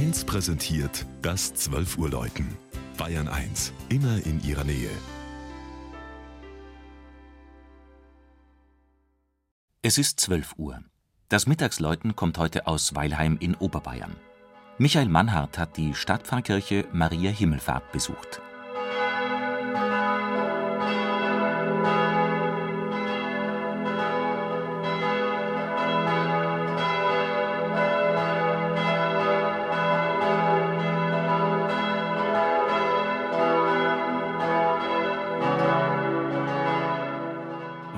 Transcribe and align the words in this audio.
1 0.00 0.24
präsentiert 0.24 1.04
das 1.20 1.52
12 1.52 1.98
Uhr 1.98 2.08
Läuten. 2.08 2.56
Bayern 2.96 3.28
1, 3.28 3.74
immer 3.90 4.24
in 4.24 4.42
ihrer 4.42 4.64
Nähe. 4.64 4.88
Es 9.82 9.98
ist 9.98 10.18
12 10.20 10.54
Uhr. 10.56 10.80
Das 11.28 11.46
Mittagsläuten 11.46 12.16
kommt 12.16 12.38
heute 12.38 12.66
aus 12.66 12.94
Weilheim 12.94 13.36
in 13.40 13.54
Oberbayern. 13.54 14.16
Michael 14.78 15.10
Mannhardt 15.10 15.58
hat 15.58 15.76
die 15.76 15.92
Stadtpfarrkirche 15.92 16.86
Maria 16.94 17.30
Himmelfahrt 17.30 17.92
besucht. 17.92 18.40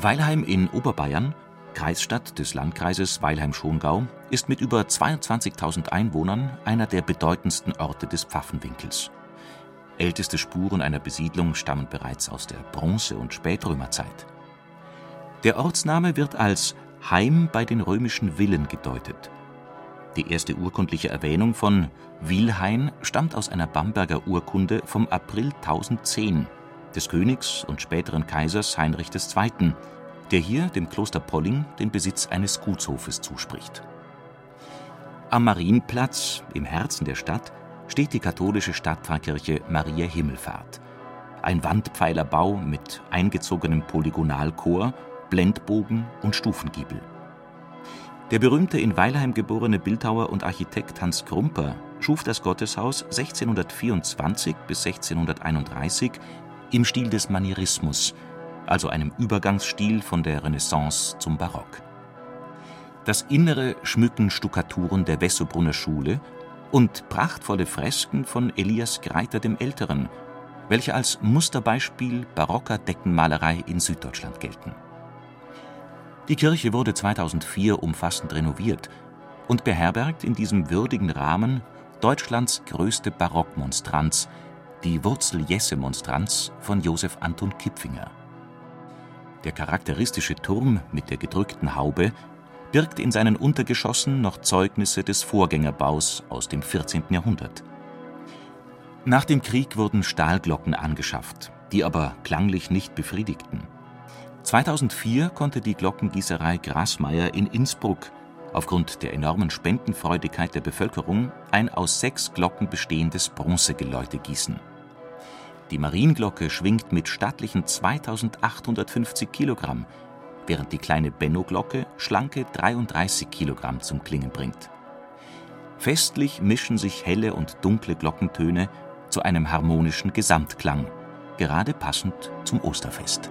Weilheim 0.03 0.43
in 0.43 0.69
Oberbayern, 0.69 1.33
Kreisstadt 1.75 2.37
des 2.41 2.55
Landkreises 2.55 3.23
Weilheim-Schongau, 3.23 4.03
ist 4.31 4.49
mit 4.49 4.61
über 4.61 4.81
22.000 4.81 5.91
Einwohnern 5.91 6.59
einer 6.65 6.87
der 6.87 7.03
bedeutendsten 7.03 7.73
Orte 7.77 8.09
des 8.09 8.25
Pfaffenwinkels. 8.25 9.13
Älteste 9.99 10.39
Spuren 10.39 10.83
einer 10.83 10.99
Besiedlung 10.99 11.55
stammen 11.55 11.87
bereits 11.89 12.29
aus 12.31 12.49
der 12.49 12.59
Bronze- 12.73 13.15
und 13.15 13.33
Spätrömerzeit. 13.33 14.27
Der 15.45 15.57
Ortsname 15.57 16.17
wird 16.17 16.35
als 16.35 16.75
Heim 17.09 17.49
bei 17.53 17.65
den 17.65 17.81
römischen 17.81 18.33
Villen 18.33 18.67
gedeutet. 18.67 19.31
Die 20.17 20.33
erste 20.33 20.57
urkundliche 20.57 21.11
Erwähnung 21.11 21.55
von 21.55 21.89
Wilhain 22.21 22.91
stammt 23.03 23.37
aus 23.37 23.51
einer 23.51 23.69
Bamberger 23.69 24.27
Urkunde 24.27 24.83
vom 24.85 25.07
April 25.07 25.53
1010 25.63 26.49
des 26.93 27.09
Königs 27.09 27.65
und 27.65 27.83
späteren 27.83 28.27
Kaisers 28.27 28.79
Heinrich 28.79 29.11
II., 29.15 29.75
der 30.31 30.41
hier 30.41 30.69
dem 30.69 30.89
Kloster 30.89 31.21
Polling 31.21 31.65
den 31.79 31.91
Besitz 31.91 32.27
eines 32.29 32.61
Gutshofes 32.61 33.21
zuspricht. 33.21 33.83
Am 35.31 35.45
Marienplatz, 35.45 36.43
im 36.55 36.65
Herzen 36.65 37.05
der 37.05 37.15
Stadt, 37.15 37.53
steht 37.89 38.13
die 38.13 38.21
katholische 38.21 38.73
Stadtpfarrkirche 38.73 39.61
Maria 39.69 40.07
Himmelfahrt. 40.07 40.81
Ein 41.43 41.63
Wandpfeilerbau 41.65 42.57
mit 42.57 43.03
eingezogenem 43.11 43.83
Polygonalchor, 43.83 44.95
Blendbogen 45.31 46.07
und 46.23 46.37
Stufengiebel. 46.37 47.01
Der 48.31 48.39
berühmte 48.39 48.81
in 48.81 48.97
Weilheim 48.97 49.35
geborene 49.35 49.79
Bildhauer 49.79 50.31
und 50.31 50.45
Architekt 50.45 51.03
Hans 51.03 51.25
Krumper 51.27 51.75
schuf 52.01 52.25
das 52.25 52.43
Gotteshaus 52.43 53.03
1624 53.05 54.57
bis 54.67 54.87
1631 54.87 56.13
im 56.73 56.85
Stil 56.85 57.11
des 57.11 57.31
Manierismus, 57.31 58.15
also 58.67 58.89
einem 58.89 59.13
Übergangsstil 59.19 60.03
von 60.03 60.23
der 60.23 60.43
Renaissance 60.43 61.17
zum 61.19 61.37
Barock. 61.37 61.83
Das 63.05 63.23
Innere 63.29 63.77
schmücken 63.83 64.31
Stuckaturen 64.31 65.05
der 65.05 65.21
Wessobrunner 65.21 65.73
Schule 65.73 66.21
und 66.71 67.09
prachtvolle 67.09 67.67
Fresken 67.67 68.25
von 68.25 68.53
Elias 68.57 69.01
Greiter 69.01 69.41
dem 69.41 69.59
Älteren, 69.59 70.09
welche 70.69 70.95
als 70.95 71.21
Musterbeispiel 71.21 72.27
barocker 72.35 72.79
Deckenmalerei 72.79 73.63
in 73.67 73.81
Süddeutschland 73.81 74.41
gelten. 74.41 74.75
Die 76.29 76.37
Kirche 76.37 76.73
wurde 76.73 76.95
2004 76.95 77.83
umfassend 77.83 78.33
renoviert 78.33 78.89
und 79.49 79.65
beherbergt 79.65 80.25
in 80.25 80.35
diesem 80.35 80.71
würdigen 80.71 81.11
Rahmen 81.11 81.61
Deutschlands 82.01 82.63
größte 82.65 83.11
Barockmonstranz 83.11 84.29
die 84.85 85.05
Wurzel-Jesse-Monstranz 85.05 86.53
von 86.61 86.81
Josef 86.81 87.17
Anton 87.21 87.57
Kipfinger. 87.57 88.11
Der 89.45 89.53
charakteristische 89.53 90.35
Turm 90.35 90.81
mit 90.93 91.11
der 91.11 91.17
gedrückten 91.17 91.77
Haube 91.77 92.13
birgt 92.73 92.99
in 92.99 93.13
seinen 93.13 93.37
Untergeschossen 93.37 94.21
noch 94.21 94.39
Zeugnisse 94.39 95.05
des 95.05 95.23
Vorgängerbaus 95.23 96.25
aus 96.29 96.49
dem 96.49 96.63
14. 96.63 97.05
Jahrhundert. 97.11 97.63
Nach 99.05 99.25
dem 99.25 99.43
Krieg 99.43 99.77
wurden 99.77 100.03
Stahlglocken 100.03 100.75
angeschafft, 100.75 101.53
die 101.71 101.85
aber 101.85 102.17
klanglich 102.25 102.71
nicht 102.71 102.95
befriedigten. 102.95 103.63
2004 104.43 105.29
konnte 105.31 105.61
die 105.61 105.75
Glockengießerei 105.75 106.57
Grasmeier 106.57 107.35
in 107.35 107.47
Innsbruck 107.47 108.11
aufgrund 108.53 109.03
der 109.03 109.15
enormen 109.15 109.51
Spendenfreudigkeit 109.51 110.55
der 110.55 110.61
Bevölkerung 110.61 111.33
ein 111.53 111.69
aus 111.69 112.01
sechs 112.01 112.35
Glocken 112.35 112.69
bestehendes 112.69 113.29
Bronzegeläute 113.29 114.19
gießen 114.19 114.61
die 115.73 115.79
Marienglocke 115.79 116.51
schwingt 116.51 116.93
mit 116.93 117.09
stattlichen 117.09 117.67
2850 117.67 119.33
Kilogramm, 119.33 119.87
während 120.47 120.71
die 120.71 120.79
kleine 120.79 121.11
Benno-Glocke 121.11 121.87
schlanke 121.97 122.45
33 122.53 123.31
Kilogramm 123.31 123.81
zum 123.81 124.05
Klingen 124.05 124.31
bringt. 124.31 124.71
Festlich 125.79 126.43
mischen 126.43 126.77
sich 126.77 127.07
helle 127.07 127.33
und 127.33 127.57
dunkle 127.63 127.97
Glockentöne 127.97 128.69
zu 129.09 129.23
einem 129.23 129.51
harmonischen 129.51 130.13
Gesamtklang, 130.13 130.87
gerade 131.39 131.73
passend 131.73 132.31
zum 132.45 132.61
Osterfest. 132.61 133.31